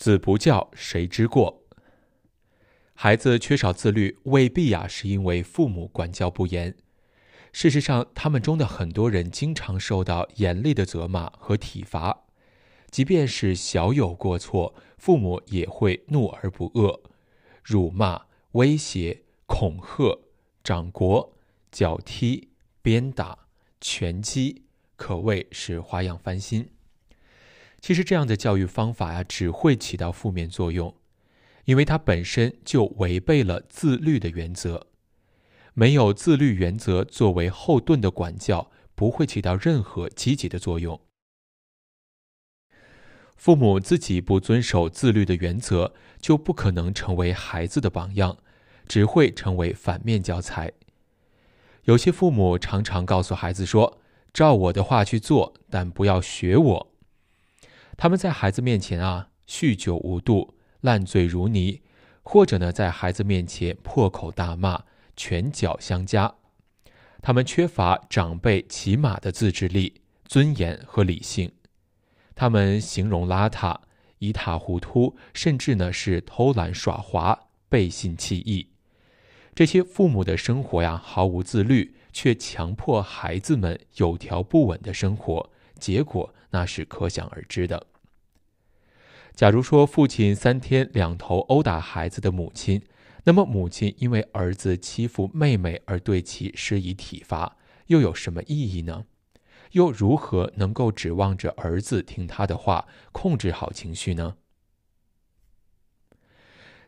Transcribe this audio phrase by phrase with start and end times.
[0.00, 1.62] 子不教，谁之过？
[2.94, 6.74] 孩子缺少自律，未必呀是因为父母管教不严。
[7.52, 12.24] 事实上，他们中的很多人经常受到严厉的责骂和体罚，
[12.90, 16.98] 即便是小有过错，父母也会怒而不遏，
[17.62, 18.22] 辱骂、
[18.52, 20.18] 威胁、恐吓、
[20.64, 21.32] 掌掴、
[21.70, 22.48] 脚踢、
[22.80, 23.36] 鞭打、
[23.82, 24.62] 拳击，
[24.96, 26.70] 可谓是花样翻新。
[27.80, 30.94] 其实，这样的教育方法呀，只会起到负面作用，
[31.64, 34.86] 因为它本身就违背了自律的原则。
[35.72, 41.00] 没有自律原则作为后盾的管教，不会起到任何积极的作用。
[43.36, 48.36] 父母自己不遵守自律的原则，就不可能成为孩子的榜样，
[48.86, 50.72] 只会成为反面教材。
[51.84, 53.98] 有些父母常常告诉孩子说
[54.34, 56.89] ：“照我的话去做，但不要学我。”
[58.00, 61.82] 他们在孩子面前啊，酗酒无度、烂醉如泥，
[62.22, 64.84] 或者呢，在孩子面前破口大骂。
[65.14, 66.36] 拳脚相加，
[67.20, 71.52] 他们缺乏长辈起码的自制力、尊严和理性。
[72.34, 73.76] 他们形容邋遢、
[74.18, 78.70] 一塌糊涂，甚至呢是偷懒耍滑、背信弃义。
[79.54, 87.88] 这些父母的生活呀，毫无自律，却强迫孩子们有条不紊的生活，结果那是可想而知的。
[89.34, 92.82] 假如说父亲三天两头殴打孩子的母亲，
[93.24, 99.04] 那么，母亲因为儿子欺负妹妹而对其施以体罚，又有什么意义呢？
[99.72, 104.36] 又如何能够指望着儿子听他的话，控制好情绪呢？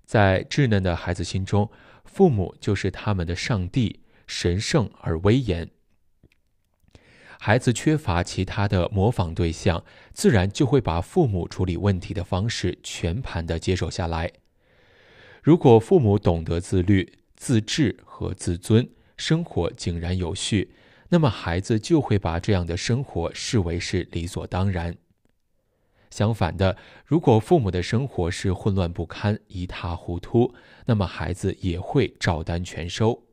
[0.05, 1.71] 在稚嫩的孩子心中，
[2.05, 5.71] 父母就是他们的上帝，神圣而威严。
[7.45, 14.31] 孩子缺乏其他的模仿对象，自然就会把父母处理问题的方式全盘的接受下来。
[15.43, 20.73] 如果父母懂得自律、自制和自尊，生活井然有序，
[21.09, 24.97] 那么孩子就会把这样的生活视为是理所当然。
[26.11, 30.55] 相反的，如果父母的生活是混乱不堪、一塌糊涂，
[30.87, 33.25] 那么孩子也会照单全收。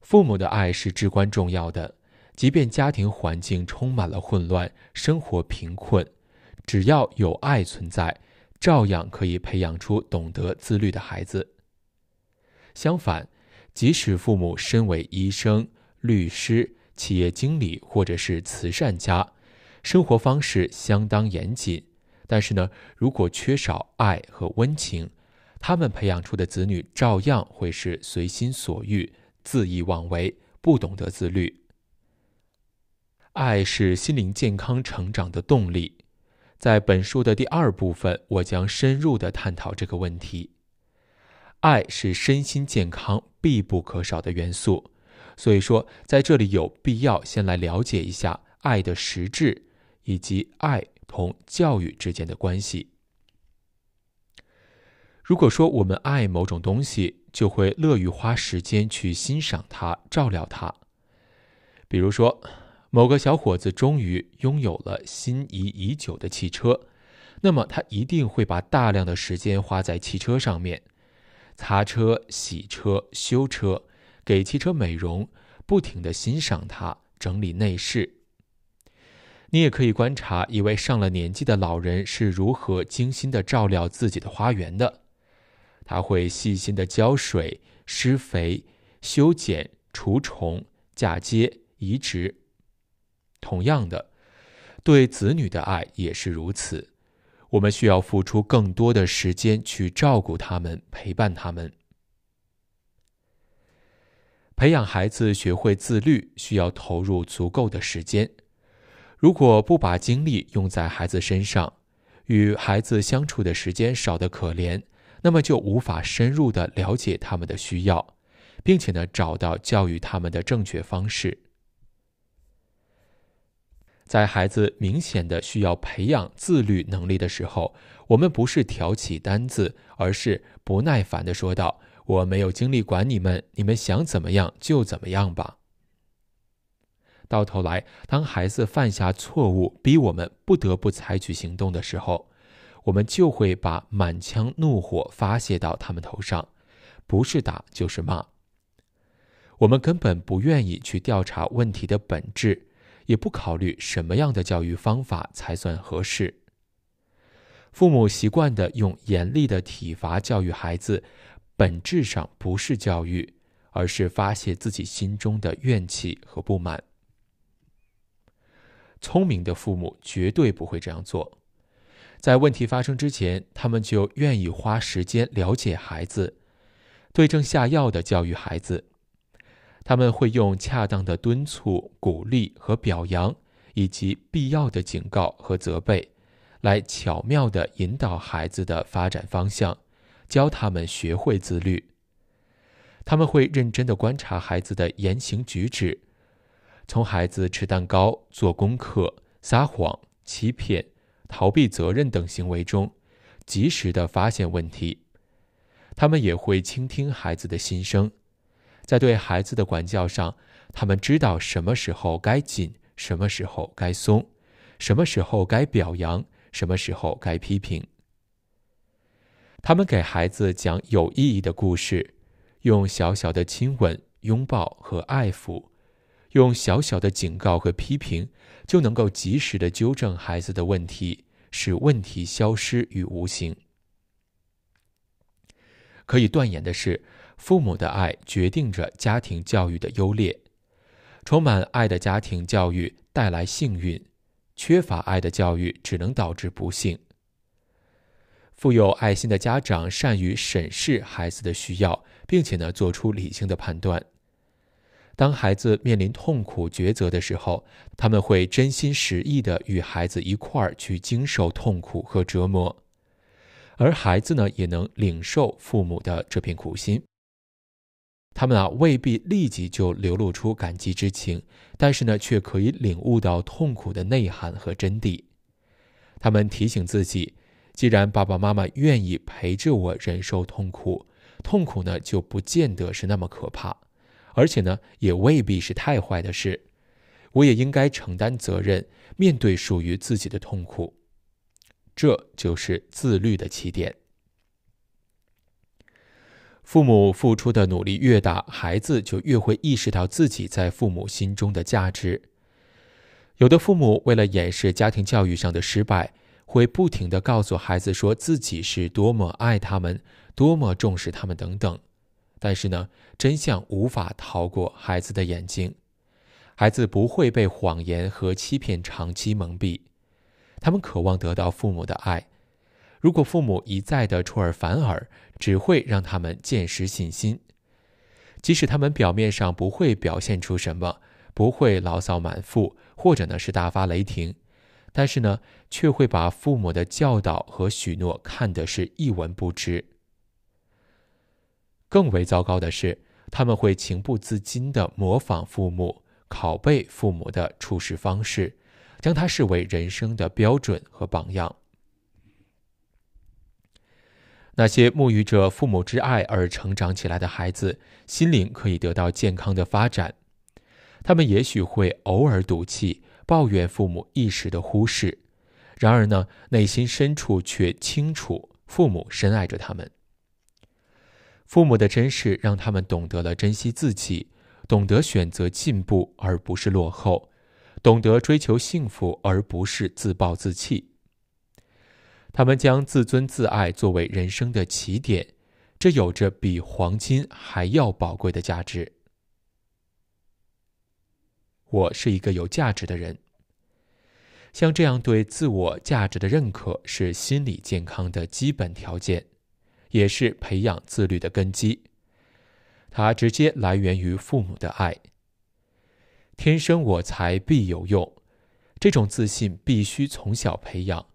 [0.00, 1.96] 父母的爱是至关重要的，
[2.34, 6.06] 即便家庭环境充满了混乱、生活贫困，
[6.66, 8.20] 只要有爱存在。
[8.60, 11.54] 照样可以培养出懂得自律的孩子。
[12.74, 13.28] 相反，
[13.72, 15.68] 即使父母身为医生、
[16.00, 19.32] 律师、企业经理或者是慈善家，
[19.84, 21.86] 生活方式相当严谨，
[22.26, 25.08] 但是呢，如果缺少爱和温情，
[25.60, 29.12] 他们培养出的子女照样会是随心所欲、
[29.50, 31.62] 恣意妄为，不懂得自律。
[33.32, 35.96] 爱是心灵健康成长的动力。
[36.58, 40.50] 在本书的第二部分，我将深入的探讨这个问题。
[41.60, 44.90] 爱是身心健康必不可少的元素，
[45.38, 49.64] 所以说在这里有必要先来了解一下爱的实质，
[50.02, 52.90] 以及爱同教育之间的关系。
[55.24, 60.74] 如果说我们爱某种东西，就会乐于花时间去欣赏它、照料它。
[61.86, 62.40] 比如说，
[62.90, 66.86] 某个小伙子终于拥有了心仪已久的汽车，
[67.42, 70.82] 那么他一定会把大量的时间花在汽车上面，
[71.56, 73.82] 擦车、洗车、修车，
[74.24, 75.28] 给汽车美容，
[75.66, 78.14] 不停的欣赏它，整理内饰。
[79.50, 85.00] 你也可以观察一位上了年纪的老人是如何精心的照料自己的花园的，
[85.88, 88.62] 他会细心的浇水、施肥、
[89.00, 90.62] 修剪、除虫、
[90.94, 92.42] 嫁接、移植。
[93.40, 94.10] 同样的，
[94.84, 96.90] 对子女的爱也是如此。
[97.48, 101.72] 我们需要付出更多的时间去照顾他们，陪伴他们。
[104.54, 108.30] 培养孩子学会自律，需要投入足够的时间。
[109.16, 111.72] 如果不把精力用在孩子身上，
[112.26, 114.82] 与孩子相处的时间少得可怜，
[115.22, 118.16] 那么就无法深入的了解他们的需要，
[118.62, 121.44] 并且呢，找到教育他们的正确方式。
[124.06, 127.74] 在孩子明显的需要培养自律能力的时候，
[128.06, 135.58] 我们不是挑起担子，而是不耐烦地说道：“我没有精力管你们，你们想怎么样就怎么样吧。”
[137.28, 142.30] 到头来，当孩子犯下错误，逼我们不得不采取行动的时候，
[142.84, 146.48] 我们就会把满腔怒火发泄到他们头上，
[147.06, 148.26] 不是打就是骂。
[149.58, 152.66] 我们根本不愿意去调查问题的本质。
[153.08, 156.42] 也不考虑什么样的教育方法才算合适。
[157.72, 161.02] 父母习惯的用严厉的体罚教育孩子，
[161.56, 163.32] 本质上不是教育，
[163.70, 166.84] 而是发泄自己心中的怨气和不满。
[169.00, 171.38] 聪明的父母绝对不会这样做，
[172.20, 176.36] 在问题发生之前，他们就愿意花时间了解孩子，
[177.12, 178.84] 对症下药地教育孩子。
[179.84, 183.34] 他们会用恰当的敦促、鼓励和表扬，
[183.74, 186.10] 以及必要的警告和责备，
[186.60, 189.78] 来巧妙地引导孩子的发展方向，
[190.28, 191.88] 教他们学会自律。
[193.06, 196.00] 他们会认真地观察孩子的言行举止。
[196.86, 200.84] 从孩子吃蛋糕、做功课、撒谎、欺骗、
[201.28, 202.90] 逃避责任等行为中，
[203.46, 205.04] 及时地发现问题。
[205.94, 208.10] 他们也会倾听孩子的心声，
[208.82, 210.36] 在对孩子的管教上，
[210.72, 214.28] 他们知道什么时候该紧，什么时候该松，
[214.78, 217.86] 什么时候该表扬，什么时候该批评。
[219.60, 222.14] 他们给孩子讲有意义的故事，
[222.62, 225.64] 用小小的亲吻、拥抱和爱抚。
[226.32, 228.28] 用小小的警告和批评，
[228.66, 233.56] 就能够及时的纠正孩子的问题，使问题消失于无形。
[236.06, 237.02] 可以断言的是，
[237.36, 240.40] 父母的爱决定着家庭教育的优劣。
[241.24, 244.02] 充满爱的家庭教育带来幸运，
[244.56, 246.98] 缺乏爱的教育只能导致不幸。
[248.56, 254.02] 富有爱心的家长善于审视孩子的需要，并且呢，做出理性的判断。
[255.18, 257.64] 当孩子面临痛苦抉择的时候，
[257.96, 262.84] 他们会真心实意地与孩子一块儿去经受痛苦和折磨，
[263.78, 267.02] 而孩子呢，也能领受父母的这片苦心。
[268.32, 271.42] 他们啊，未必立即就流露出感激之情，
[271.76, 275.24] 但是呢，却可以领悟到痛苦的内涵和真谛。
[276.20, 277.34] 他们提醒自己，
[277.72, 281.06] 既然爸爸妈妈愿意陪着我忍受痛苦，
[281.42, 283.76] 痛苦呢，就不见得是那么可怕。
[284.34, 286.66] 而且呢，也未必是太坏的事。
[287.32, 290.94] 我也应该承担责任，面对属于自己的痛苦。
[291.94, 293.96] 这就是自律的起点。
[296.62, 302.22] 父母付出的努力越大，孩子就越会意识到自己在父母心中的价值。
[303.38, 306.12] 有的父母为了掩饰家庭教育上的失败，
[306.44, 310.00] 会不停地告诉孩子说自己是多么爱他们，
[310.34, 311.78] 多么重视他们等等。
[312.38, 315.74] 但是呢，真相无法逃过孩子的眼睛，
[316.54, 319.80] 孩子不会被谎言和欺骗长期蒙蔽，
[320.60, 322.28] 他们渴望得到父母的爱。
[323.00, 325.08] 如果父母一再的出尔反尔，
[325.38, 327.40] 只会让他们渐失信心。
[328.42, 331.00] 即使他们表面上不会表现出什么，
[331.34, 334.34] 不会牢骚满腹，或者呢是大发雷霆，
[334.92, 339.84] 但是呢，却会把父母的教导和许诺看得是一文不值。
[341.88, 342.98] 更为糟糕的是，
[343.30, 348.56] 他们会情不自禁地模仿父母，拷贝父母的处事方式，
[349.00, 351.56] 将它视为人生的标准和榜样。
[354.56, 360.14] 那些沐浴着父母之爱而成长起来的孩子，心灵可以得到健康的发展。
[361.04, 365.20] 他们也许会偶尔赌气，抱怨父母一时的忽视，
[365.78, 369.88] 然而呢，内心深处却清楚父母深爱着他们。
[371.48, 374.28] 父母的珍视让他们懂得了珍惜自己，
[374.68, 377.30] 懂得选择进步而不是落后，
[377.82, 380.90] 懂得追求幸福而不是自暴自弃。
[382.34, 385.26] 他们将自尊自爱作为人生的起点，
[385.78, 388.92] 这有着比黄金还要宝贵的价值。
[391.70, 393.16] 我是一个有价值的人。
[394.52, 399.24] 像这样对自我价值的认可，是心理健康的基本条件。
[399.90, 401.82] 也是培养自律的根基，
[402.90, 404.96] 它直接来源于父母的爱。
[406.36, 408.12] 天生我材必有用，
[408.78, 411.06] 这种自信必须从小培养，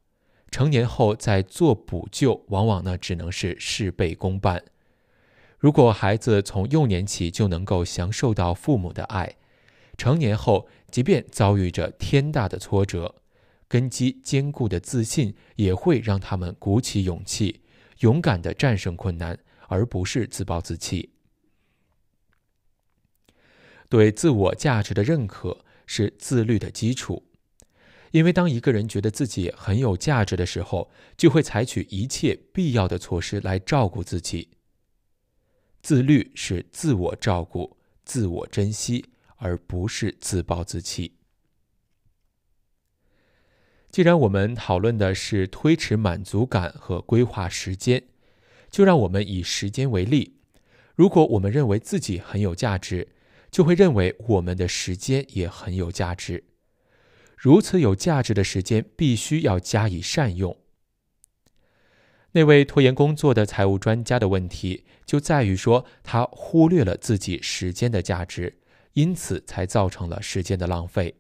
[0.52, 4.64] 成年后再做补救，往往呢只能是事倍功半。
[5.58, 9.38] 如果孩子从幼年起就能够享受到父母的爱，
[9.98, 13.16] 成年后即便遭遇着天大的挫折，
[13.70, 17.62] 根基坚固的自信也会让他们鼓起勇气。
[18.04, 21.14] 勇敢地战胜困难，而不是自暴自弃。
[23.88, 27.24] 对自我价值的认可是自律的基础，
[28.12, 34.50] 因为当一个人觉得自己很有价值的时候，就会采取一切必要的措施来照顾自己。
[35.82, 39.06] 自律是自我照顾、自我珍惜，
[39.38, 41.20] 而不是自暴自弃。
[43.94, 48.02] 既然我们讨论的是推迟满足感和规划时间，
[48.72, 50.40] 就让我们以时间为例。
[50.96, 53.10] 如果我们认为自己很有价值，
[53.52, 56.44] 就会认为我们的时间也很有价值。
[57.38, 60.58] 如此有价值的时间，必须要加以善用。
[62.32, 68.58] 那位拖延工作的财务专家的问题就在于说，他忽略了自己时间的价值，
[68.94, 71.14] 因此才造成了时间的浪费。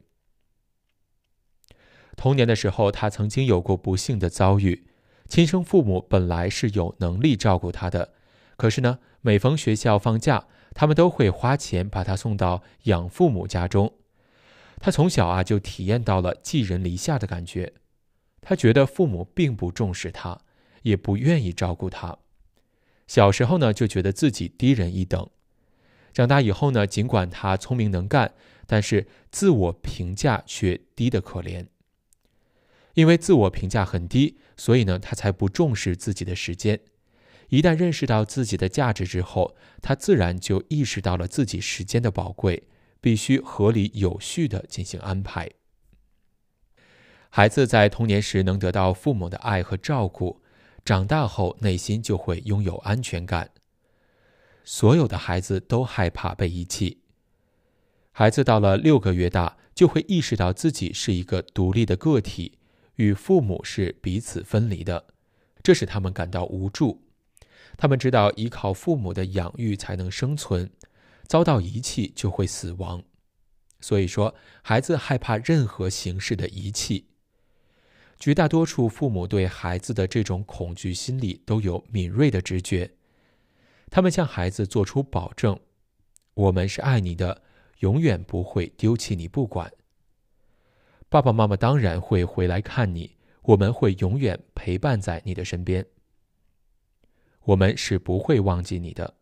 [2.16, 4.86] 童年的时候，他曾经有过不幸的遭遇，
[5.28, 8.14] 亲生父母本来是有能力照顾他的，
[8.56, 13.94] 可是呢，每逢学校放假，他们都会花钱把他送到养父母家中。
[14.80, 17.74] 他从小啊就体验到了寄人篱下的感觉，
[18.42, 20.42] 他觉得父母并不重视他，
[20.82, 22.18] 也不愿意照顾他。
[23.08, 25.30] 小时候呢，就觉得自己低人一等。
[26.14, 28.34] 长大以后呢，尽管他聪明能干，
[28.68, 31.66] 但是自我评价却低得可怜。
[32.94, 36.80] 因为自我评价很低，所以呢，他才不重视自己的时间。
[37.50, 42.64] 一旦认识到自己的价值之后，他自然就意识到了自己时间的宝贵，
[43.02, 45.50] 必须合理有序地进行安排。
[47.30, 50.42] 孩子在童年时能得到父母的爱和照顾，
[50.86, 53.50] 长大后内心就会拥有安全感。
[54.64, 57.02] 所有的孩子都害怕被遗弃。
[58.12, 62.60] 孩子到了六个月大，就会意识到自己是一个独立的个体。
[62.96, 65.06] 与父母是彼此分离的，
[65.62, 67.02] 这使他们感到无助。
[67.78, 70.70] 他们知道依靠父母的养育才能生存，
[71.28, 73.04] 遭到遗弃就会死亡。
[73.80, 77.08] 所以说，孩子害怕任何形式的遗弃。
[78.20, 82.92] 绝大多数父母对孩子的这种恐惧心理都有敏锐的直觉，
[83.90, 85.60] 他们向孩子做出保证
[86.36, 87.42] ：“我们是爱你的，
[87.80, 89.70] 永远不会丢弃你不管。”
[91.14, 95.86] 爸爸妈妈当然会回来看你，我们会永远陪伴在你的身边。
[97.44, 99.18] 我们是不会忘记你的。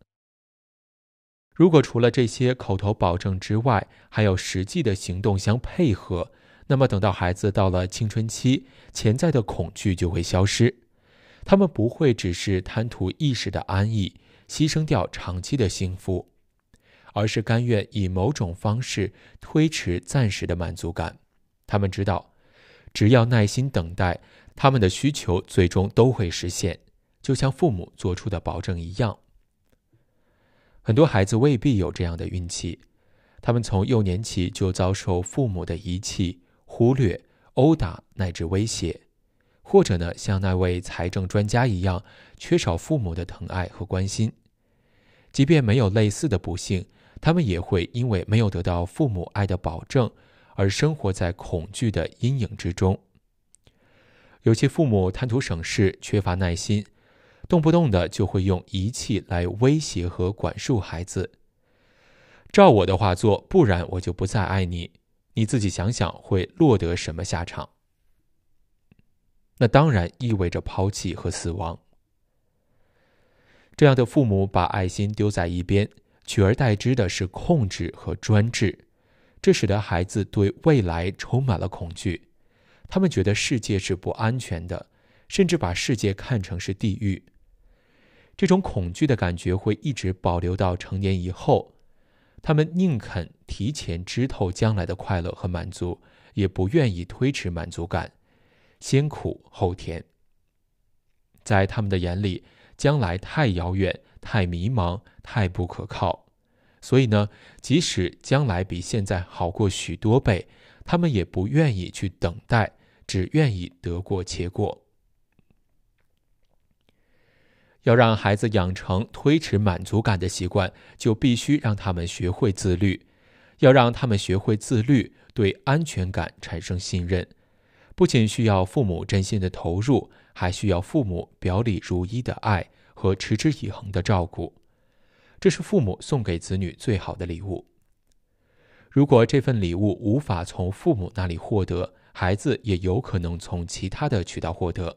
[1.54, 6.32] 如果除了这些口头保证之外，还有实际的行动相配合，
[6.68, 10.74] 那么等到孩子到了青春期，潜在的恐惧就会消失。
[11.44, 14.16] 他们不会只是贪图一时的安逸，
[14.48, 16.32] 牺牲掉长期的幸福，
[17.12, 21.18] 而是甘愿以某种方式推迟暂时的满足感。
[21.72, 22.34] 他们知道，
[22.94, 24.20] 只要耐心等待，
[24.58, 26.78] 他们的需求最终都会实现，
[27.22, 29.18] 就像父母做出的保证一样。
[30.82, 32.82] 很多孩子未必有这样的运气，
[33.42, 37.24] 他们从幼年起就遭受父母的遗弃、忽略、
[37.54, 39.00] 殴打乃至威胁，
[39.62, 42.04] 或者呢，像那位财政专家一样，
[42.36, 44.30] 缺少父母的疼爱和关心。
[45.32, 46.86] 即便没有类似的不幸，
[47.22, 50.12] 他们也会因为没有得到父母爱的保证。
[50.62, 53.00] 而生活在恐惧的阴影之中。
[54.44, 56.86] 有些父母贪图省事，缺乏耐心，
[57.50, 61.32] 动不动的就会用遗弃来威胁和管束孩子。
[62.52, 64.92] 照我的话做，不然我就不再爱你。
[65.34, 67.70] 你自己想想，会落得什么下场？
[69.58, 71.80] 那当然意味着抛弃和死亡。
[73.76, 75.90] 这样的父母把爱心丢在一边，
[76.28, 78.86] 取而代之的是控制和专制。
[79.42, 82.30] 这使得孩子对未来充满了恐惧，
[82.88, 84.88] 他们觉得世界是不安全的，
[85.28, 87.24] 甚至把世界看成是地狱。
[88.38, 91.76] 这种恐惧的感觉会一直保留到成年以后，
[92.42, 96.02] 他们宁肯提前知透将来的快乐和满足，
[96.34, 98.12] 也不愿意推迟满足感，
[98.80, 100.04] 先苦后甜。
[101.44, 102.44] 在他们的眼里，
[102.78, 106.28] 将来太遥远、太迷茫、太不可靠。
[106.82, 107.30] 所以呢，
[107.62, 110.48] 即使将来比现在好过许多倍，
[110.84, 112.74] 他们也不愿意去等待，
[113.06, 114.86] 只愿意得过且过。
[117.84, 123.08] 要让孩子养成推迟满足感的习惯，就必须让他们学会自律。
[123.60, 127.28] 要让他们学会自律，对安全感产生信任，
[127.96, 134.61] 不仅需要父母真心的投入，还需要父母表里如一的爱和持之以恒的照顾。
[135.42, 137.66] 这是父母送给子女最好的礼物。
[138.92, 144.96] 如果这份礼物无法从父母那里获得，孩子也有可能从其他的渠道获得。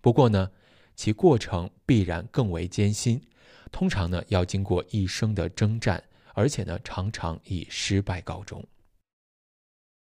[0.00, 0.50] 不过呢，
[0.96, 3.22] 其过程必然更为艰辛，
[3.70, 6.02] 通常呢要经过一生的征战，
[6.34, 8.66] 而且呢常常以失败告终。